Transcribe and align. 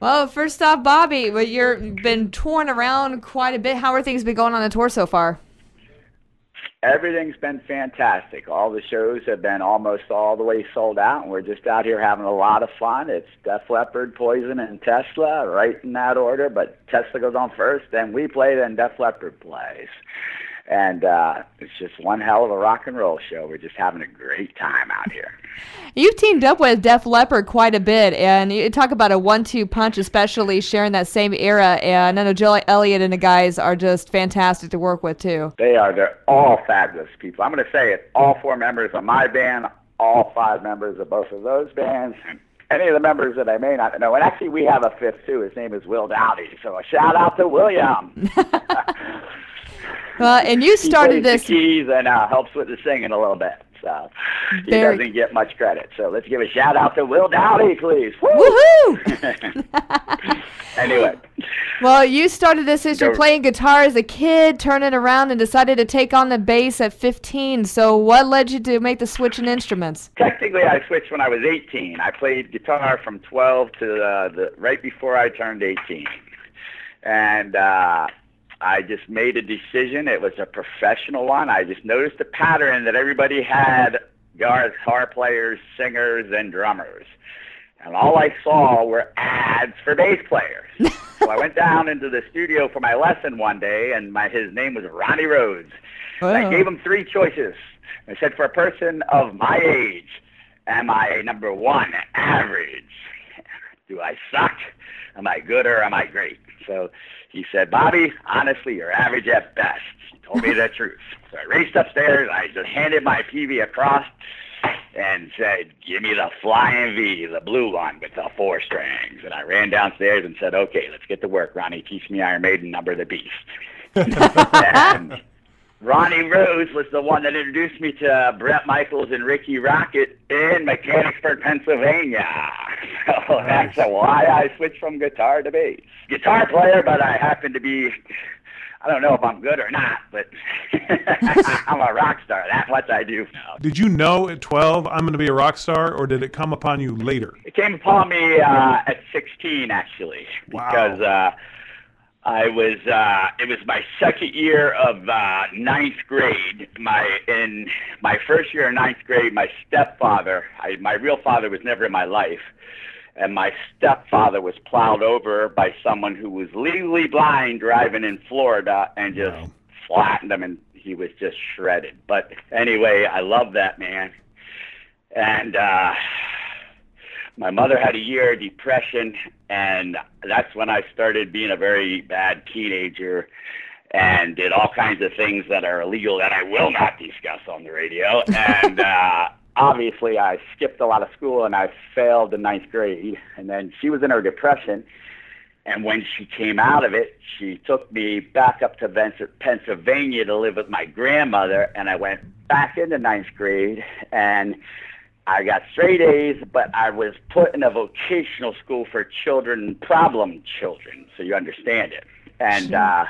Well, 0.00 0.26
first 0.28 0.62
off, 0.62 0.82
Bobby, 0.82 1.28
well, 1.28 1.44
you've 1.44 1.96
been 1.96 2.30
touring 2.30 2.70
around 2.70 3.20
quite 3.20 3.54
a 3.54 3.58
bit. 3.58 3.76
How 3.76 3.92
are 3.92 4.02
things 4.02 4.24
been 4.24 4.34
going 4.34 4.54
on 4.54 4.62
the 4.62 4.70
tour 4.70 4.88
so 4.88 5.04
far? 5.04 5.38
Everything's 6.82 7.36
been 7.36 7.60
fantastic. 7.68 8.48
All 8.48 8.70
the 8.70 8.80
shows 8.80 9.20
have 9.26 9.42
been 9.42 9.60
almost 9.60 10.10
all 10.10 10.38
the 10.38 10.42
way 10.42 10.64
sold 10.72 10.98
out, 10.98 11.24
and 11.24 11.30
we're 11.30 11.42
just 11.42 11.66
out 11.66 11.84
here 11.84 12.00
having 12.00 12.24
a 12.24 12.34
lot 12.34 12.62
of 12.62 12.70
fun. 12.78 13.10
It's 13.10 13.28
Def 13.44 13.68
Leppard, 13.68 14.14
Poison, 14.14 14.58
and 14.58 14.80
Tesla, 14.80 15.46
right 15.46 15.76
in 15.84 15.92
that 15.92 16.16
order. 16.16 16.48
But 16.48 16.78
Tesla 16.88 17.20
goes 17.20 17.34
on 17.34 17.52
first, 17.54 17.84
then 17.92 18.14
we 18.14 18.26
play, 18.26 18.56
then 18.56 18.76
Def 18.76 18.98
Leppard 18.98 19.38
plays 19.40 19.88
and 20.70 21.04
uh, 21.04 21.42
it's 21.58 21.72
just 21.80 21.98
one 22.00 22.20
hell 22.20 22.44
of 22.44 22.52
a 22.52 22.56
rock 22.56 22.86
and 22.86 22.96
roll 22.96 23.18
show. 23.28 23.46
We're 23.46 23.58
just 23.58 23.74
having 23.74 24.02
a 24.02 24.06
great 24.06 24.56
time 24.56 24.88
out 24.92 25.10
here. 25.10 25.32
You've 25.96 26.14
teamed 26.14 26.44
up 26.44 26.60
with 26.60 26.80
Def 26.80 27.04
Leppard 27.04 27.46
quite 27.46 27.74
a 27.74 27.80
bit, 27.80 28.14
and 28.14 28.52
you 28.52 28.70
talk 28.70 28.92
about 28.92 29.10
a 29.10 29.18
one-two 29.18 29.66
punch, 29.66 29.98
especially 29.98 30.60
sharing 30.60 30.92
that 30.92 31.08
same 31.08 31.34
era. 31.34 31.74
And 31.82 32.20
I 32.20 32.22
know 32.22 32.32
Joe 32.32 32.60
Elliott 32.68 33.02
and 33.02 33.12
the 33.12 33.18
guys 33.18 33.58
are 33.58 33.74
just 33.74 34.10
fantastic 34.10 34.70
to 34.70 34.78
work 34.78 35.02
with 35.02 35.18
too. 35.18 35.52
They 35.58 35.74
are. 35.74 35.92
They're 35.92 36.18
all 36.28 36.60
fabulous 36.68 37.10
people. 37.18 37.44
I'm 37.44 37.52
going 37.52 37.64
to 37.64 37.72
say 37.72 37.92
it. 37.92 38.08
All 38.14 38.38
four 38.40 38.56
members 38.56 38.92
of 38.94 39.02
my 39.02 39.26
band, 39.26 39.66
all 39.98 40.30
five 40.36 40.62
members 40.62 41.00
of 41.00 41.10
both 41.10 41.32
of 41.32 41.42
those 41.42 41.72
bands, 41.72 42.16
and 42.28 42.38
any 42.70 42.86
of 42.86 42.94
the 42.94 43.00
members 43.00 43.34
that 43.34 43.48
I 43.48 43.58
may 43.58 43.76
not 43.76 43.98
know. 43.98 44.14
And 44.14 44.22
actually, 44.22 44.50
we 44.50 44.64
have 44.66 44.84
a 44.84 44.94
fifth 45.00 45.26
too. 45.26 45.40
His 45.40 45.56
name 45.56 45.74
is 45.74 45.84
Will 45.84 46.06
Dowdy. 46.06 46.50
So 46.62 46.78
a 46.78 46.84
shout 46.84 47.16
out 47.16 47.36
to 47.38 47.48
William. 47.48 48.30
Well, 50.20 50.42
and 50.46 50.62
you 50.62 50.76
started 50.76 51.16
he 51.16 51.20
this. 51.22 51.42
The 51.42 51.54
keys 51.54 51.88
and 51.92 52.06
uh, 52.06 52.28
helps 52.28 52.54
with 52.54 52.68
the 52.68 52.76
singing 52.84 53.10
a 53.10 53.18
little 53.18 53.36
bit. 53.36 53.54
So 53.82 54.10
he 54.66 54.70
Very... 54.70 54.98
doesn't 54.98 55.14
get 55.14 55.32
much 55.32 55.56
credit. 55.56 55.88
So 55.96 56.10
let's 56.10 56.28
give 56.28 56.40
a 56.40 56.48
shout 56.48 56.76
out 56.76 56.94
to 56.96 57.04
Will 57.04 57.28
Dowdy, 57.28 57.76
please. 57.76 58.12
Woo! 58.20 58.30
Woohoo! 58.30 59.64
anyway. 60.76 61.14
Well, 61.80 62.04
you 62.04 62.28
started 62.28 62.66
this 62.66 62.84
as 62.84 63.00
you're 63.00 63.14
playing 63.14 63.40
guitar 63.40 63.82
as 63.82 63.96
a 63.96 64.02
kid, 64.02 64.60
turning 64.60 64.92
around 64.92 65.30
and 65.30 65.38
decided 65.38 65.78
to 65.78 65.86
take 65.86 66.12
on 66.12 66.28
the 66.28 66.38
bass 66.38 66.78
at 66.80 66.92
15. 66.92 67.64
So 67.64 67.96
what 67.96 68.26
led 68.26 68.50
you 68.50 68.60
to 68.60 68.80
make 68.80 68.98
the 68.98 69.06
switch 69.06 69.38
in 69.38 69.48
instruments? 69.48 70.10
Technically, 70.16 70.62
I 70.62 70.86
switched 70.86 71.10
when 71.10 71.22
I 71.22 71.28
was 71.28 71.40
18. 71.42 71.98
I 72.00 72.10
played 72.10 72.52
guitar 72.52 73.00
from 73.02 73.20
12 73.20 73.72
to 73.78 74.02
uh, 74.02 74.28
the 74.28 74.52
right 74.58 74.82
before 74.82 75.16
I 75.16 75.30
turned 75.30 75.62
18. 75.62 76.06
And 77.02 77.56
uh, 77.56 78.08
I 78.60 78.82
just 78.82 79.08
made 79.08 79.36
a 79.36 79.42
decision. 79.42 80.06
It 80.06 80.20
was 80.20 80.32
a 80.38 80.46
professional 80.46 81.26
one. 81.26 81.48
I 81.48 81.64
just 81.64 81.84
noticed 81.84 82.20
a 82.20 82.24
pattern 82.24 82.84
that 82.84 82.94
everybody 82.94 83.42
had 83.42 83.98
guitar 84.36 85.06
players, 85.06 85.58
singers, 85.76 86.32
and 86.36 86.52
drummers. 86.52 87.06
And 87.82 87.96
all 87.96 88.18
I 88.18 88.34
saw 88.44 88.84
were 88.84 89.12
ads 89.16 89.72
for 89.82 89.94
bass 89.94 90.20
players. 90.28 90.68
so 91.18 91.30
I 91.30 91.36
went 91.38 91.54
down 91.54 91.88
into 91.88 92.10
the 92.10 92.22
studio 92.30 92.68
for 92.68 92.80
my 92.80 92.94
lesson 92.94 93.38
one 93.38 93.58
day, 93.58 93.92
and 93.92 94.12
my 94.12 94.28
his 94.28 94.52
name 94.52 94.74
was 94.74 94.84
Ronnie 94.84 95.24
Rhodes. 95.24 95.72
I 96.22 96.50
gave 96.50 96.66
him 96.66 96.78
three 96.84 97.04
choices. 97.04 97.54
I 98.06 98.16
said, 98.16 98.34
for 98.34 98.44
a 98.44 98.50
person 98.50 99.02
of 99.08 99.34
my 99.34 99.58
age, 99.62 100.22
am 100.66 100.90
I 100.90 101.22
number 101.24 101.52
one, 101.52 101.92
average? 102.14 102.84
Do 103.88 104.00
I 104.00 104.16
suck? 104.30 104.56
Am 105.16 105.26
I 105.26 105.40
good 105.40 105.66
or 105.66 105.82
am 105.82 105.94
I 105.94 106.06
great? 106.06 106.38
So 106.66 106.90
he 107.30 107.46
said, 107.50 107.70
Bobby, 107.70 108.12
honestly, 108.26 108.76
you're 108.76 108.92
average 108.92 109.28
at 109.28 109.54
best. 109.54 109.80
He 110.12 110.18
told 110.18 110.42
me 110.42 110.52
the 110.52 110.68
truth. 110.76 110.98
So 111.30 111.38
I 111.38 111.44
raced 111.44 111.76
upstairs. 111.76 112.28
I 112.32 112.48
just 112.48 112.68
handed 112.68 113.02
my 113.04 113.22
PV 113.22 113.62
across 113.62 114.04
and 114.94 115.30
said, 115.38 115.72
give 115.86 116.02
me 116.02 116.14
the 116.14 116.30
flying 116.42 116.96
V, 116.96 117.26
the 117.26 117.40
blue 117.40 117.72
one 117.72 118.00
with 118.00 118.14
the 118.14 118.28
four 118.36 118.60
strings. 118.60 119.20
And 119.24 119.32
I 119.32 119.42
ran 119.42 119.70
downstairs 119.70 120.24
and 120.24 120.34
said, 120.40 120.54
okay, 120.54 120.88
let's 120.90 121.06
get 121.06 121.20
to 121.20 121.28
work, 121.28 121.52
Ronnie. 121.54 121.82
Teach 121.82 122.10
me 122.10 122.20
Iron 122.20 122.42
Maiden, 122.42 122.70
Number 122.70 122.94
the 122.94 123.06
Beast. 123.06 123.28
and 123.94 125.20
Ronnie 125.80 126.24
Rhodes 126.24 126.72
was 126.72 126.86
the 126.92 127.00
one 127.00 127.22
that 127.22 127.34
introduced 127.34 127.80
me 127.80 127.92
to 127.92 128.36
Bret 128.38 128.66
Michaels 128.66 129.10
and 129.12 129.24
Rikki 129.24 129.54
Rockett 129.54 130.16
in 130.28 130.64
Mechanicsburg, 130.64 131.40
Pennsylvania. 131.40 132.26
So 133.06 133.12
nice. 133.40 133.74
that's 133.76 133.90
why 133.90 134.26
I 134.26 134.56
switched 134.56 134.78
from 134.78 134.98
guitar 134.98 135.42
to 135.42 135.50
bass. 135.50 135.80
Guitar 136.08 136.46
player, 136.48 136.82
but 136.82 137.02
I 137.02 137.16
happen 137.16 137.52
to 137.52 137.60
be 137.60 137.90
I 138.82 138.88
don't 138.88 139.02
know 139.02 139.14
if 139.14 139.22
I'm 139.22 139.42
good 139.42 139.60
or 139.60 139.70
not, 139.70 139.98
but 140.10 140.26
I'm 141.68 141.80
a 141.80 141.92
rock 141.92 142.18
star. 142.24 142.44
That's 142.50 142.70
what 142.70 142.90
I 142.90 143.04
do 143.04 143.26
now. 143.34 143.56
Did 143.60 143.76
you 143.76 143.90
know 143.90 144.30
at 144.30 144.40
12 144.40 144.86
I'm 144.86 145.00
going 145.00 145.12
to 145.12 145.18
be 145.18 145.26
a 145.26 145.34
rock 145.34 145.58
star, 145.58 145.92
or 145.94 146.06
did 146.06 146.22
it 146.22 146.32
come 146.32 146.54
upon 146.54 146.80
you 146.80 146.96
later? 146.96 147.34
It 147.44 147.54
came 147.54 147.74
upon 147.74 148.08
me 148.08 148.40
uh, 148.40 148.78
at 148.86 149.00
16, 149.12 149.70
actually, 149.70 150.26
because 150.48 150.98
wow. 150.98 151.28
uh, 151.28 151.36
I 152.24 152.48
was 152.48 152.78
uh, 152.86 153.28
it 153.38 153.48
was 153.48 153.58
my 153.66 153.82
second 153.98 154.34
year 154.34 154.72
of 154.72 155.06
uh, 155.08 155.42
ninth 155.54 155.96
grade. 156.06 156.68
My 156.78 157.18
in 157.28 157.68
my 158.02 158.18
first 158.26 158.54
year 158.54 158.68
of 158.68 158.74
ninth 158.74 158.98
grade, 159.06 159.34
my 159.34 159.50
stepfather, 159.66 160.44
I, 160.58 160.76
my 160.76 160.94
real 160.94 161.18
father 161.18 161.50
was 161.50 161.60
never 161.64 161.84
in 161.84 161.92
my 161.92 162.04
life, 162.04 162.40
and 163.20 163.34
my 163.34 163.52
stepfather 163.76 164.40
was 164.40 164.54
plowed 164.64 165.02
over 165.02 165.48
by 165.48 165.74
someone 165.82 166.14
who 166.14 166.30
was 166.30 166.48
legally 166.54 167.06
blind 167.06 167.60
driving 167.60 168.04
in 168.04 168.18
Florida 168.28 168.90
and 168.96 169.14
just 169.14 169.36
wow. 169.36 169.50
flattened 169.86 170.32
him, 170.32 170.42
and 170.42 170.58
he 170.72 170.94
was 170.94 171.10
just 171.20 171.36
shredded. 171.54 171.96
But 172.06 172.32
anyway, 172.50 173.04
I 173.04 173.20
love 173.20 173.52
that 173.52 173.78
man, 173.78 174.12
and. 175.14 175.54
uh 175.54 175.94
my 177.36 177.50
mother 177.50 177.78
had 177.78 177.94
a 177.94 177.98
year 177.98 178.34
of 178.34 178.40
depression, 178.40 179.14
and 179.48 179.96
that's 180.22 180.54
when 180.54 180.68
I 180.68 180.82
started 180.92 181.32
being 181.32 181.50
a 181.50 181.56
very 181.56 182.02
bad 182.02 182.42
teenager 182.52 183.28
and 183.92 184.36
did 184.36 184.52
all 184.52 184.68
kinds 184.74 185.00
of 185.02 185.12
things 185.14 185.46
that 185.48 185.64
are 185.64 185.80
illegal 185.80 186.18
that 186.18 186.32
I 186.32 186.42
will 186.42 186.70
not 186.70 186.98
discuss 186.98 187.40
on 187.48 187.64
the 187.64 187.70
radio. 187.70 188.20
And 188.28 188.78
uh, 188.78 189.30
obviously, 189.60 190.18
I 190.18 190.38
skipped 190.56 190.80
a 190.80 190.86
lot 190.86 191.02
of 191.02 191.08
school 191.16 191.44
and 191.44 191.54
I 191.54 191.72
failed 191.94 192.30
the 192.32 192.38
ninth 192.38 192.70
grade. 192.70 193.18
And 193.36 193.48
then 193.48 193.72
she 193.80 193.90
was 193.90 194.02
in 194.02 194.10
her 194.10 194.22
depression. 194.22 194.84
And 195.66 195.84
when 195.84 196.04
she 196.16 196.24
came 196.24 196.58
out 196.58 196.84
of 196.84 196.94
it, 196.94 197.20
she 197.38 197.58
took 197.58 197.92
me 197.92 198.18
back 198.20 198.62
up 198.62 198.78
to 198.78 198.88
Pennsylvania 199.38 200.24
to 200.24 200.36
live 200.36 200.56
with 200.56 200.68
my 200.68 200.86
grandmother. 200.86 201.70
And 201.76 201.88
I 201.88 201.96
went 201.96 202.20
back 202.48 202.78
into 202.78 202.98
ninth 202.98 203.28
grade. 203.36 203.84
And 204.10 204.56
I 205.26 205.44
got 205.44 205.62
straight 205.70 206.00
A's, 206.00 206.42
but 206.50 206.74
I 206.74 206.90
was 206.90 207.14
put 207.28 207.54
in 207.54 207.62
a 207.62 207.70
vocational 207.70 208.54
school 208.64 208.86
for 208.90 209.04
children, 209.04 209.76
problem 209.76 210.42
children, 210.58 211.06
so 211.16 211.22
you 211.22 211.34
understand 211.36 211.92
it. 211.92 212.04
And 212.40 212.74
uh, 212.74 213.04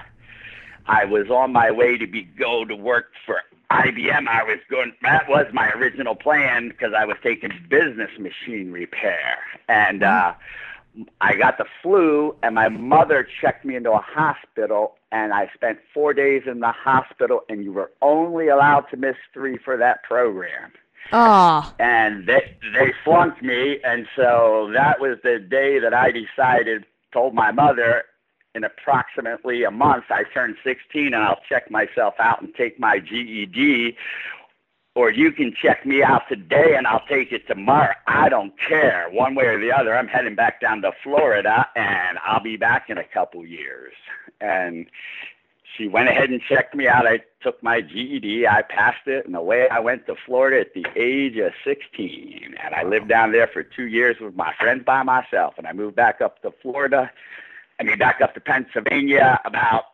I 0.86 1.04
was 1.04 1.30
on 1.30 1.52
my 1.52 1.70
way 1.70 1.96
to 1.96 2.06
be 2.06 2.22
go 2.22 2.64
to 2.64 2.74
work 2.74 3.12
for 3.24 3.40
IBM. 3.70 4.26
I 4.26 4.42
was 4.42 4.58
going. 4.68 4.92
That 5.02 5.28
was 5.28 5.46
my 5.52 5.70
original 5.70 6.14
plan 6.14 6.68
because 6.68 6.92
I 6.96 7.04
was 7.04 7.16
taking 7.22 7.52
business 7.68 8.10
machine 8.18 8.72
repair, 8.72 9.38
and 9.68 10.02
uh, 10.02 10.34
I 11.20 11.36
got 11.36 11.58
the 11.58 11.66
flu, 11.82 12.34
and 12.42 12.54
my 12.54 12.68
mother 12.68 13.26
checked 13.40 13.64
me 13.64 13.76
into 13.76 13.92
a 13.92 14.00
hospital, 14.00 14.96
and 15.12 15.32
I 15.32 15.50
spent 15.54 15.78
four 15.94 16.12
days 16.12 16.42
in 16.46 16.60
the 16.60 16.72
hospital, 16.72 17.42
and 17.48 17.62
you 17.62 17.72
were 17.72 17.92
only 18.02 18.48
allowed 18.48 18.86
to 18.90 18.96
miss 18.96 19.16
three 19.32 19.56
for 19.56 19.76
that 19.76 20.02
program. 20.02 20.72
Oh. 21.12 21.72
And 21.78 22.26
they 22.26 22.56
they 22.74 22.92
flunked 23.04 23.42
me, 23.42 23.80
and 23.84 24.06
so 24.16 24.70
that 24.74 25.00
was 25.00 25.18
the 25.22 25.38
day 25.38 25.78
that 25.78 25.94
I 25.94 26.10
decided, 26.10 26.86
told 27.12 27.34
my 27.34 27.52
mother, 27.52 28.04
in 28.54 28.64
approximately 28.64 29.64
a 29.64 29.70
month 29.70 30.04
I 30.10 30.24
turn 30.34 30.56
16 30.64 31.06
and 31.06 31.16
I'll 31.16 31.40
check 31.48 31.70
myself 31.70 32.14
out 32.18 32.42
and 32.42 32.54
take 32.54 32.78
my 32.80 32.98
GED, 32.98 33.96
or 34.94 35.10
you 35.10 35.32
can 35.32 35.54
check 35.54 35.86
me 35.86 36.02
out 36.02 36.28
today 36.28 36.74
and 36.76 36.86
I'll 36.86 37.06
take 37.06 37.32
it 37.32 37.46
tomorrow. 37.46 37.94
I 38.06 38.28
don't 38.28 38.52
care, 38.58 39.08
one 39.10 39.34
way 39.34 39.46
or 39.46 39.60
the 39.60 39.72
other. 39.72 39.96
I'm 39.96 40.08
heading 40.08 40.34
back 40.34 40.60
down 40.60 40.82
to 40.82 40.92
Florida, 41.02 41.68
and 41.76 42.18
I'll 42.24 42.42
be 42.42 42.56
back 42.56 42.90
in 42.90 42.98
a 42.98 43.04
couple 43.04 43.46
years. 43.46 43.92
And 44.40 44.86
she 45.76 45.86
went 45.86 46.08
ahead 46.08 46.30
and 46.30 46.42
checked 46.42 46.74
me 46.74 46.88
out. 46.88 47.06
I 47.06 47.20
took 47.40 47.62
my 47.62 47.80
GED, 47.80 48.46
I 48.48 48.62
passed 48.62 49.06
it, 49.06 49.26
and 49.26 49.36
away 49.36 49.68
I 49.68 49.78
went 49.78 50.06
to 50.06 50.16
Florida 50.26 50.60
at 50.60 50.74
the 50.74 50.84
age 50.96 51.36
of 51.38 51.52
16. 51.64 52.56
And 52.62 52.74
I 52.74 52.82
lived 52.82 53.08
down 53.08 53.30
there 53.30 53.46
for 53.46 53.62
two 53.62 53.86
years 53.86 54.16
with 54.20 54.34
my 54.34 54.52
friends 54.58 54.84
by 54.84 55.04
myself. 55.04 55.54
And 55.56 55.66
I 55.66 55.72
moved 55.72 55.94
back 55.94 56.20
up 56.20 56.42
to 56.42 56.52
Florida. 56.62 57.10
I 57.80 57.82
mean, 57.82 57.98
back 57.98 58.20
up 58.20 58.34
to 58.34 58.40
Pennsylvania 58.40 59.40
about 59.46 59.84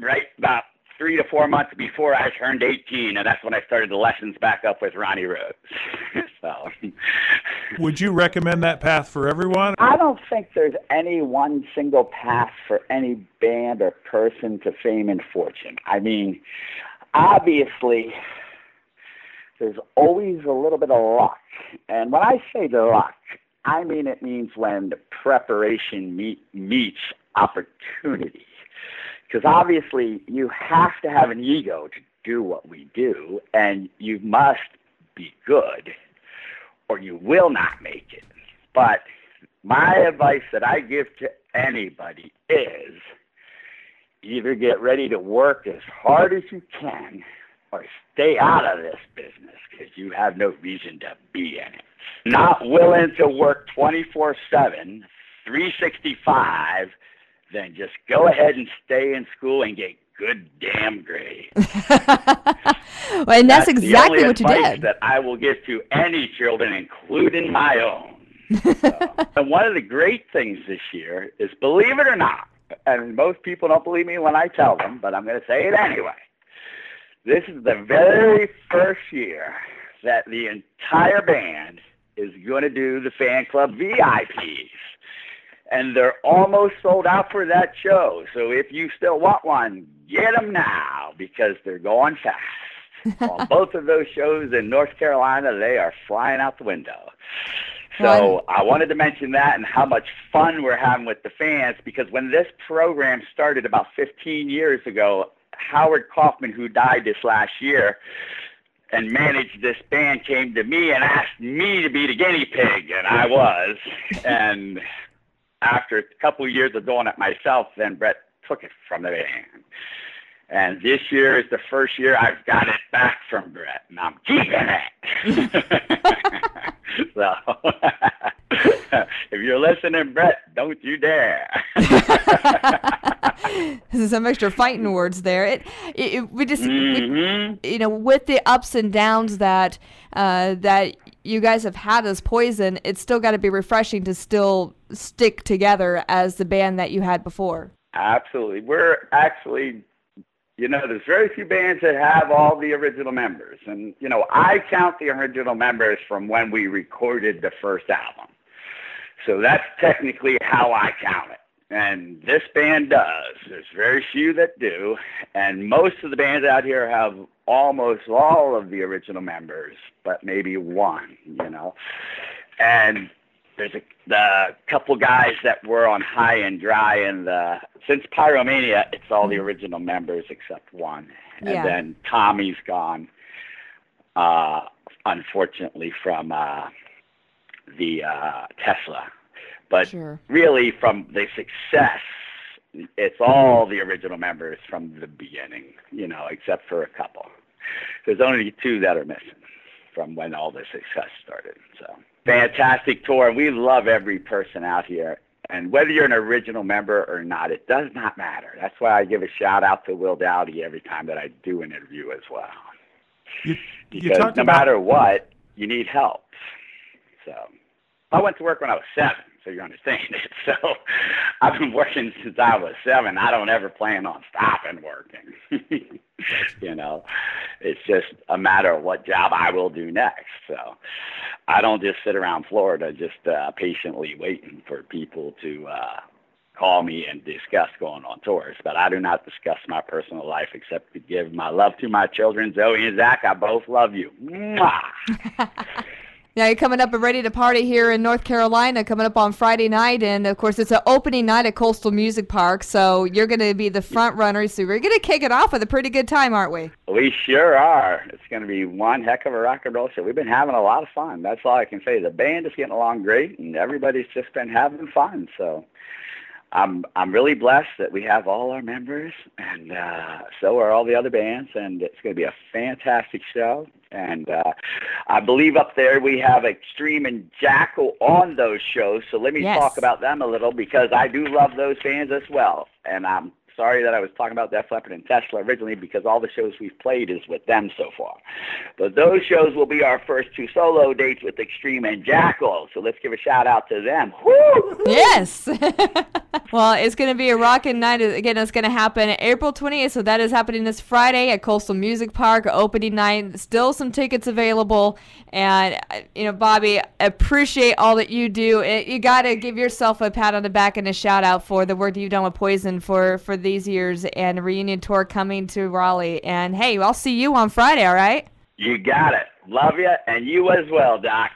right 0.00 0.24
about 0.38 0.64
three 0.96 1.16
to 1.16 1.24
four 1.30 1.46
months 1.46 1.72
before 1.76 2.14
I 2.14 2.30
turned 2.38 2.62
18, 2.62 3.18
and 3.18 3.26
that's 3.26 3.42
when 3.44 3.52
I 3.52 3.60
started 3.66 3.90
the 3.90 3.96
lessons 3.96 4.36
back 4.40 4.62
up 4.66 4.80
with 4.80 4.94
Ronnie 4.94 5.24
Rhodes. 5.24 5.58
so, 6.40 6.70
would 7.78 8.00
you 8.00 8.12
recommend 8.12 8.62
that 8.62 8.80
path 8.80 9.08
for 9.08 9.28
everyone? 9.28 9.74
I 9.78 9.96
don't 9.96 10.20
think 10.30 10.48
there's 10.54 10.74
any 10.90 11.20
one 11.20 11.66
single 11.74 12.04
path 12.04 12.52
for 12.66 12.80
any 12.88 13.26
band 13.40 13.82
or 13.82 13.90
person 13.90 14.58
to 14.60 14.72
fame 14.82 15.10
and 15.10 15.20
fortune. 15.32 15.76
I 15.84 16.00
mean, 16.00 16.40
obviously, 17.12 18.14
there's 19.58 19.76
always 19.96 20.44
a 20.46 20.52
little 20.52 20.78
bit 20.78 20.90
of 20.90 21.18
luck, 21.18 21.38
and 21.90 22.10
when 22.10 22.22
I 22.22 22.42
say 22.54 22.68
the 22.68 22.84
luck, 22.84 23.14
I 23.66 23.84
mean 23.84 24.06
it 24.06 24.22
means 24.22 24.50
when 24.56 24.92
preparation 25.22 26.16
meet, 26.16 26.42
meets 26.52 26.98
opportunity. 27.36 28.46
Because 29.26 29.44
obviously 29.44 30.22
you 30.26 30.48
have 30.48 30.92
to 31.02 31.10
have 31.10 31.30
an 31.30 31.42
ego 31.42 31.88
to 31.88 32.00
do 32.24 32.42
what 32.42 32.68
we 32.68 32.88
do, 32.94 33.40
and 33.52 33.88
you 33.98 34.18
must 34.20 34.60
be 35.14 35.32
good, 35.46 35.94
or 36.88 36.98
you 36.98 37.16
will 37.16 37.50
not 37.50 37.82
make 37.82 38.12
it. 38.12 38.24
But 38.74 39.02
my 39.62 39.94
advice 39.96 40.42
that 40.52 40.66
I 40.66 40.80
give 40.80 41.06
to 41.18 41.30
anybody 41.54 42.32
is 42.48 43.00
either 44.22 44.54
get 44.54 44.80
ready 44.80 45.08
to 45.08 45.18
work 45.18 45.66
as 45.66 45.82
hard 46.02 46.32
as 46.32 46.42
you 46.50 46.62
can 46.80 47.22
or 47.72 47.84
stay 48.12 48.38
out 48.38 48.64
of 48.64 48.82
this 48.82 49.00
business 49.14 49.56
because 49.70 49.88
you 49.96 50.10
have 50.12 50.36
no 50.36 50.54
reason 50.60 50.98
to 51.00 51.16
be 51.32 51.58
in 51.58 51.74
it. 51.74 51.82
Not 52.24 52.66
willing 52.68 53.12
to 53.18 53.26
work 53.26 53.68
24 53.74 54.36
7, 54.50 55.04
365, 55.44 56.88
then 57.54 57.74
just 57.74 57.92
go 58.08 58.26
ahead 58.26 58.56
and 58.56 58.68
stay 58.84 59.14
in 59.14 59.26
school 59.36 59.62
and 59.62 59.76
get 59.76 59.96
good 60.18 60.48
damn 60.60 61.02
grades. 61.02 61.48
well, 61.54 61.66
and 63.28 63.48
that's, 63.50 63.66
that's 63.66 63.68
exactly 63.68 64.24
what 64.24 64.40
you 64.40 64.46
did. 64.46 64.82
That 64.82 64.98
I 65.02 65.18
will 65.18 65.36
give 65.36 65.56
to 65.66 65.82
any 65.92 66.30
children, 66.38 66.72
including 66.72 67.52
my 67.52 67.76
own. 67.78 68.14
so, 68.62 69.26
and 69.36 69.50
one 69.50 69.66
of 69.66 69.74
the 69.74 69.80
great 69.80 70.26
things 70.32 70.58
this 70.68 70.80
year 70.92 71.32
is, 71.38 71.50
believe 71.60 71.98
it 71.98 72.06
or 72.06 72.16
not, 72.16 72.48
and 72.86 73.16
most 73.16 73.42
people 73.42 73.68
don't 73.68 73.84
believe 73.84 74.06
me 74.06 74.18
when 74.18 74.36
I 74.36 74.48
tell 74.48 74.76
them, 74.76 74.98
but 75.00 75.14
I'm 75.14 75.24
going 75.24 75.40
to 75.40 75.46
say 75.46 75.66
it 75.66 75.74
anyway. 75.74 76.12
This 77.24 77.44
is 77.48 77.64
the 77.64 77.82
very 77.86 78.50
first 78.70 79.00
year 79.10 79.54
that 80.02 80.26
the 80.26 80.46
entire 80.48 81.22
band 81.22 81.80
is 82.16 82.30
going 82.46 82.62
to 82.62 82.70
do 82.70 83.00
the 83.00 83.10
fan 83.10 83.46
club 83.50 83.72
VIPs. 83.72 84.70
And 85.74 85.96
they're 85.96 86.14
almost 86.22 86.74
sold 86.82 87.04
out 87.04 87.32
for 87.32 87.44
that 87.46 87.72
show. 87.82 88.24
So 88.32 88.52
if 88.52 88.70
you 88.70 88.90
still 88.96 89.18
want 89.18 89.44
one, 89.44 89.86
get 90.08 90.34
them 90.34 90.52
now 90.52 91.12
because 91.18 91.56
they're 91.64 91.80
going 91.80 92.16
fast. 92.22 93.20
On 93.30 93.46
both 93.50 93.74
of 93.74 93.86
those 93.86 94.06
shows 94.14 94.52
in 94.52 94.68
North 94.70 94.96
Carolina, 94.98 95.58
they 95.58 95.76
are 95.78 95.92
flying 96.06 96.40
out 96.40 96.58
the 96.58 96.64
window. 96.64 97.10
So 97.98 98.44
I 98.48 98.62
wanted 98.62 98.86
to 98.86 98.94
mention 98.94 99.32
that 99.32 99.54
and 99.56 99.64
how 99.64 99.84
much 99.84 100.08
fun 100.32 100.62
we're 100.62 100.76
having 100.76 101.06
with 101.06 101.22
the 101.22 101.30
fans 101.30 101.76
because 101.84 102.10
when 102.10 102.30
this 102.30 102.46
program 102.66 103.22
started 103.32 103.64
about 103.66 103.86
15 103.94 104.50
years 104.50 104.80
ago, 104.86 105.30
Howard 105.52 106.06
Kaufman, 106.12 106.52
who 106.52 106.68
died 106.68 107.04
this 107.04 107.22
last 107.22 107.52
year 107.60 107.98
and 108.90 109.12
managed 109.12 109.62
this 109.62 109.76
band, 109.90 110.24
came 110.24 110.54
to 110.54 110.64
me 110.64 110.92
and 110.92 111.04
asked 111.04 111.40
me 111.40 111.82
to 111.82 111.90
be 111.90 112.06
the 112.06 112.14
guinea 112.14 112.44
pig, 112.44 112.90
and 112.90 113.06
I 113.06 113.26
was. 113.30 113.76
and 114.24 114.80
after 115.62 115.98
a 115.98 116.02
couple 116.20 116.44
of 116.44 116.50
years 116.50 116.74
of 116.74 116.86
doing 116.86 117.06
it 117.06 117.18
myself, 117.18 117.68
then 117.76 117.94
Bret 117.94 118.16
took 118.46 118.62
it 118.62 118.70
from 118.88 119.02
the 119.02 119.10
band. 119.10 119.64
And 120.50 120.82
this 120.82 121.00
year 121.10 121.38
is 121.38 121.46
the 121.50 121.58
first 121.70 121.98
year 121.98 122.16
I've 122.16 122.44
got 122.44 122.68
it 122.68 122.80
back 122.92 123.18
from 123.30 123.52
Bret, 123.52 123.82
and 123.88 123.98
I'm 123.98 124.16
keeping 124.26 124.52
it. 124.52 125.64
so 127.14 127.34
if 129.30 129.42
you're 129.42 129.58
listening, 129.58 130.12
Bret, 130.12 130.54
don't 130.54 130.82
you 130.82 130.96
dare. 130.96 131.48
Some 133.92 134.26
extra 134.26 134.50
fighting 134.50 134.92
words 134.92 135.22
there. 135.22 135.46
It, 135.46 135.62
it, 135.94 136.14
it 136.14 136.32
we 136.32 136.44
just, 136.44 136.62
mm-hmm. 136.62 137.56
we, 137.62 137.70
you 137.70 137.78
know, 137.78 137.88
with 137.88 138.26
the 138.26 138.40
ups 138.46 138.74
and 138.74 138.92
downs 138.92 139.38
that 139.38 139.78
uh, 140.14 140.54
that 140.60 140.96
you 141.24 141.40
guys 141.40 141.62
have 141.64 141.76
had 141.76 142.06
as 142.06 142.20
Poison, 142.20 142.78
it's 142.84 143.00
still 143.00 143.20
got 143.20 143.32
to 143.32 143.38
be 143.38 143.50
refreshing 143.50 144.04
to 144.04 144.14
still 144.14 144.74
stick 144.94 145.42
together 145.44 146.04
as 146.08 146.36
the 146.36 146.44
band 146.44 146.78
that 146.78 146.90
you 146.90 147.02
had 147.02 147.22
before. 147.22 147.72
Absolutely, 147.94 148.60
we're 148.60 149.08
actually 149.12 149.84
you 150.56 150.68
know, 150.68 150.82
there's 150.86 151.02
very 151.04 151.28
few 151.28 151.44
bands 151.44 151.82
that 151.82 151.96
have 151.96 152.30
all 152.30 152.56
the 152.56 152.72
original 152.72 153.10
members. 153.10 153.58
And, 153.66 153.94
you 153.98 154.08
know, 154.08 154.24
I 154.30 154.60
count 154.70 154.98
the 155.00 155.10
original 155.10 155.54
members 155.54 155.98
from 156.06 156.28
when 156.28 156.50
we 156.50 156.68
recorded 156.68 157.42
the 157.42 157.50
first 157.60 157.90
album. 157.90 158.32
So 159.26 159.40
that's 159.40 159.64
technically 159.80 160.38
how 160.42 160.72
I 160.72 160.92
count 161.02 161.32
it. 161.32 161.38
And 161.70 162.22
this 162.22 162.42
band 162.54 162.90
does. 162.90 163.34
There's 163.48 163.64
very 163.74 164.04
few 164.12 164.32
that 164.34 164.58
do. 164.60 164.96
And 165.34 165.68
most 165.68 165.96
of 166.04 166.10
the 166.10 166.16
bands 166.16 166.46
out 166.46 166.64
here 166.64 166.88
have 166.88 167.16
almost 167.46 168.08
all 168.08 168.54
of 168.54 168.70
the 168.70 168.82
original 168.82 169.22
members, 169.22 169.74
but 170.04 170.22
maybe 170.22 170.56
one, 170.56 171.16
you 171.26 171.50
know. 171.50 171.74
And 172.60 173.10
there's 173.56 173.74
a 173.74 173.82
the 174.06 174.56
couple 174.68 174.96
guys 174.96 175.34
that 175.42 175.66
were 175.66 175.86
on 175.86 176.00
High 176.00 176.36
and 176.36 176.60
Dry, 176.60 176.96
and 176.96 177.26
the 177.26 177.60
since 177.86 178.04
Pyromania, 178.16 178.86
it's 178.92 179.10
all 179.10 179.28
the 179.28 179.36
mm-hmm. 179.36 179.44
original 179.44 179.78
members 179.80 180.24
except 180.30 180.72
one, 180.72 181.08
and 181.40 181.48
yeah. 181.50 181.62
then 181.62 181.96
Tommy's 182.08 182.56
gone, 182.66 183.08
uh, 184.16 184.62
unfortunately 185.06 185.92
from 186.02 186.32
uh, 186.32 186.68
the 187.78 188.04
uh, 188.04 188.46
Tesla, 188.64 189.04
but 189.70 189.88
sure. 189.88 190.20
really 190.28 190.72
from 190.80 191.06
the 191.12 191.26
success, 191.34 192.00
it's 192.98 193.20
all 193.20 193.66
the 193.66 193.80
original 193.80 194.18
members 194.18 194.58
from 194.68 194.98
the 195.00 195.06
beginning, 195.06 195.74
you 195.92 196.08
know, 196.08 196.26
except 196.30 196.68
for 196.68 196.82
a 196.82 196.88
couple. 196.88 197.26
There's 198.04 198.20
only 198.20 198.54
two 198.62 198.80
that 198.80 198.96
are 198.96 199.04
missing 199.04 199.40
from 199.94 200.14
when 200.16 200.34
all 200.34 200.50
the 200.50 200.64
success 200.72 201.08
started. 201.24 201.56
So 201.78 201.86
fantastic 202.24 203.04
tour, 203.04 203.28
and 203.28 203.36
we 203.36 203.50
love 203.50 203.88
every 203.88 204.18
person 204.18 204.64
out 204.64 204.86
here. 204.86 205.20
And 205.50 205.70
whether 205.70 205.90
you're 205.90 206.06
an 206.06 206.12
original 206.12 206.64
member 206.64 207.04
or 207.04 207.22
not, 207.22 207.50
it 207.50 207.66
does 207.68 207.90
not 207.94 208.16
matter. 208.16 208.56
That's 208.60 208.74
why 208.80 208.98
I 208.98 209.04
give 209.04 209.22
a 209.22 209.28
shout 209.28 209.62
out 209.62 209.84
to 209.86 209.94
Will 209.94 210.16
Dowdy 210.16 210.64
every 210.64 210.80
time 210.80 211.06
that 211.06 211.18
I 211.18 211.28
do 211.42 211.62
an 211.62 211.70
interview 211.70 212.10
as 212.12 212.22
well. 212.30 212.48
You, 213.44 213.56
because 213.90 214.18
no 214.18 214.28
about... 214.28 214.46
matter 214.46 214.80
what, 214.80 215.28
you 215.54 215.66
need 215.66 215.86
help. 215.86 216.24
So 217.26 217.34
I 218.10 218.22
went 218.22 218.38
to 218.38 218.42
work 218.42 218.60
when 218.60 218.70
I 218.70 218.74
was 218.74 218.84
seven 218.94 219.16
so 219.44 219.50
you 219.50 219.60
understand 219.60 220.08
it. 220.10 220.30
So 220.44 220.74
I've 221.40 221.58
been 221.58 221.72
working 221.72 222.12
since 222.22 222.36
I 222.38 222.58
was 222.58 222.74
seven. 222.84 223.16
I 223.16 223.30
don't 223.30 223.48
ever 223.48 223.70
plan 223.70 224.04
on 224.04 224.22
stopping 224.28 224.82
working. 224.82 225.98
you 226.60 226.74
know, 226.74 227.02
it's 227.62 227.80
just 227.86 228.20
a 228.28 228.36
matter 228.36 228.72
of 228.72 228.82
what 228.82 229.06
job 229.06 229.32
I 229.34 229.50
will 229.50 229.70
do 229.70 229.90
next. 229.90 230.26
So 230.46 230.76
I 231.48 231.62
don't 231.62 231.80
just 231.80 231.96
sit 232.04 232.14
around 232.14 232.44
Florida 232.48 232.92
just 232.92 233.26
uh, 233.26 233.52
patiently 233.52 234.14
waiting 234.18 234.62
for 234.68 234.82
people 234.82 235.34
to 235.40 235.66
uh, 235.66 236.00
call 236.58 236.82
me 236.82 237.06
and 237.10 237.24
discuss 237.24 237.68
going 237.80 238.04
on 238.04 238.20
tours. 238.20 238.56
But 238.62 238.76
I 238.76 238.90
do 238.90 239.00
not 239.00 239.24
discuss 239.24 239.58
my 239.66 239.80
personal 239.80 240.28
life 240.28 240.48
except 240.52 240.92
to 240.92 240.98
give 240.98 241.32
my 241.32 241.48
love 241.48 241.72
to 241.80 241.88
my 241.88 242.06
children, 242.06 242.52
Zoe 242.54 242.86
and 242.86 242.98
Zach. 242.98 243.20
I 243.24 243.32
both 243.32 243.66
love 243.66 243.94
you. 243.94 244.10
Now 246.36 246.46
you're 246.46 246.56
coming 246.56 246.80
up 246.80 246.92
and 246.92 247.00
ready 247.00 247.22
to 247.22 247.30
party 247.30 247.64
here 247.64 247.92
in 247.92 248.02
North 248.02 248.24
Carolina, 248.24 248.82
coming 248.82 249.06
up 249.06 249.16
on 249.16 249.32
Friday 249.32 249.68
night, 249.68 250.02
and 250.02 250.26
of 250.26 250.36
course 250.36 250.58
it's 250.58 250.72
an 250.72 250.80
opening 250.84 251.26
night 251.26 251.46
at 251.46 251.54
Coastal 251.54 251.92
Music 251.92 252.28
Park. 252.28 252.64
So 252.64 253.04
you're 253.04 253.28
going 253.28 253.38
to 253.38 253.54
be 253.54 253.68
the 253.68 253.80
front 253.80 254.16
runner. 254.16 254.48
So 254.48 254.66
we're 254.66 254.80
going 254.80 254.94
to 254.94 255.00
kick 255.00 255.22
it 255.22 255.30
off 255.30 255.52
with 255.52 255.62
a 255.62 255.66
pretty 255.66 255.90
good 255.90 256.08
time, 256.08 256.34
aren't 256.34 256.50
we? 256.50 256.72
We 256.88 257.12
sure 257.24 257.56
are. 257.56 258.04
It's 258.08 258.22
going 258.30 258.42
to 258.42 258.48
be 258.48 258.64
one 258.64 259.04
heck 259.04 259.26
of 259.26 259.32
a 259.32 259.38
rock 259.38 259.60
and 259.64 259.76
roll 259.76 259.88
show. 259.94 260.02
We've 260.02 260.16
been 260.16 260.26
having 260.26 260.56
a 260.56 260.60
lot 260.60 260.82
of 260.82 260.88
fun. 260.92 261.22
That's 261.22 261.40
all 261.44 261.54
I 261.54 261.66
can 261.66 261.80
say. 261.84 262.00
The 262.00 262.10
band 262.10 262.46
is 262.46 262.52
getting 262.56 262.72
along 262.72 263.04
great, 263.04 263.38
and 263.38 263.54
everybody's 263.54 264.06
just 264.12 264.32
been 264.32 264.48
having 264.48 264.88
fun. 264.88 265.28
So 265.38 265.64
I'm 266.54 266.84
I'm 266.94 267.12
really 267.12 267.34
blessed 267.34 267.76
that 267.78 267.90
we 267.90 268.02
have 268.04 268.28
all 268.28 268.52
our 268.52 268.62
members, 268.62 269.12
and 269.38 269.72
uh, 269.72 270.22
so 270.40 270.58
are 270.58 270.70
all 270.70 270.84
the 270.84 270.94
other 270.94 271.10
bands, 271.10 271.50
and 271.54 271.82
it's 271.82 272.00
going 272.00 272.14
to 272.14 272.18
be 272.18 272.24
a 272.24 272.34
fantastic 272.52 273.22
show. 273.32 273.66
And 273.90 274.28
uh, 274.30 274.52
I 275.08 275.20
believe 275.20 275.56
up 275.56 275.74
there 275.74 276.00
we 276.00 276.18
have 276.20 276.44
Extreme 276.44 277.06
and 277.06 277.28
Jackyl 277.42 277.92
on 278.00 278.36
those 278.36 278.60
shows. 278.62 279.02
So 279.10 279.18
let 279.18 279.34
me 279.34 279.42
yes. 279.42 279.58
talk 279.58 279.78
about 279.78 280.00
them 280.00 280.22
a 280.22 280.26
little 280.26 280.52
because 280.52 280.90
I 280.92 281.08
do 281.08 281.26
love 281.26 281.56
those 281.56 281.76
bands 281.82 282.12
as 282.12 282.28
well, 282.30 282.68
and 282.84 283.04
I'm 283.04 283.32
sorry 283.56 283.82
that 283.82 283.94
I 283.94 284.00
was 284.00 284.10
talking 284.16 284.32
about 284.32 284.50
Def 284.50 284.70
Leppard 284.70 284.92
and 284.92 285.04
Tesla 285.06 285.42
originally 285.42 285.74
because 285.74 286.04
all 286.04 286.20
the 286.20 286.30
shows 286.34 286.54
we've 286.60 286.78
played 286.78 287.10
is 287.10 287.20
with 287.28 287.44
them 287.46 287.70
so 287.76 287.90
far. 287.96 288.16
But 288.76 288.94
those 288.94 289.22
shows 289.24 289.54
will 289.54 289.66
be 289.66 289.82
our 289.82 290.00
first 290.06 290.30
two 290.34 290.48
solo 290.52 290.92
dates 290.94 291.22
with 291.22 291.38
Extreme 291.38 291.84
and 291.84 292.04
Jackyl. 292.04 292.68
So 292.74 292.80
let's 292.80 292.98
give 293.02 293.12
a 293.12 293.16
shout 293.16 293.46
out 293.46 293.68
to 293.68 293.80
them. 293.80 294.12
Woo! 294.24 294.82
Yes. 294.86 295.46
well, 296.52 296.72
it's 296.74 296.94
going 296.94 297.10
to 297.10 297.14
be 297.16 297.30
a 297.30 297.36
rocking 297.36 297.80
night. 297.80 298.00
Again, 298.00 298.36
it's 298.36 298.50
going 298.50 298.64
to 298.64 298.70
happen 298.70 299.16
April 299.18 299.52
28th. 299.52 299.90
So 299.92 300.02
that 300.02 300.20
is 300.20 300.30
happening 300.30 300.64
this 300.64 300.80
Friday 300.80 301.30
at 301.30 301.42
Coastal 301.42 301.74
Music 301.74 302.12
Park, 302.12 302.46
opening 302.46 302.94
night. 302.94 303.38
Still 303.38 303.72
some 303.72 303.92
tickets 303.92 304.26
available. 304.26 304.98
And, 305.32 305.78
you 306.14 306.24
know, 306.24 306.32
Bobby, 306.32 306.80
appreciate 307.00 307.74
all 307.74 307.96
that 307.96 308.10
you 308.10 308.28
do. 308.28 308.60
It, 308.60 308.86
you 308.86 308.98
got 308.98 309.22
to 309.22 309.36
give 309.36 309.56
yourself 309.56 310.00
a 310.00 310.10
pat 310.10 310.34
on 310.34 310.42
the 310.42 310.50
back 310.50 310.76
and 310.76 310.86
a 310.88 310.92
shout 310.92 311.24
out 311.24 311.44
for 311.44 311.66
the 311.66 311.76
work 311.76 311.94
that 311.94 312.00
you've 312.00 312.10
done 312.10 312.24
with 312.24 312.34
Poison 312.34 312.80
for, 312.80 313.18
for 313.18 313.36
these 313.44 313.68
years 313.68 314.04
and 314.04 314.44
reunion 314.44 314.80
tour 314.80 315.04
coming 315.04 315.46
to 315.48 315.68
Raleigh. 315.68 316.24
And 316.24 316.56
hey, 316.56 316.76
I'll 316.78 316.92
see 316.94 317.20
you 317.20 317.36
on 317.36 317.50
Friday, 317.50 317.86
all 317.86 317.94
right? 317.94 318.26
You 318.56 318.78
got 318.78 319.14
it. 319.14 319.26
Love 319.46 319.78
you, 319.78 319.90
and 320.06 320.26
you 320.26 320.50
as 320.50 320.68
well, 320.72 320.98
Doc. 321.00 321.30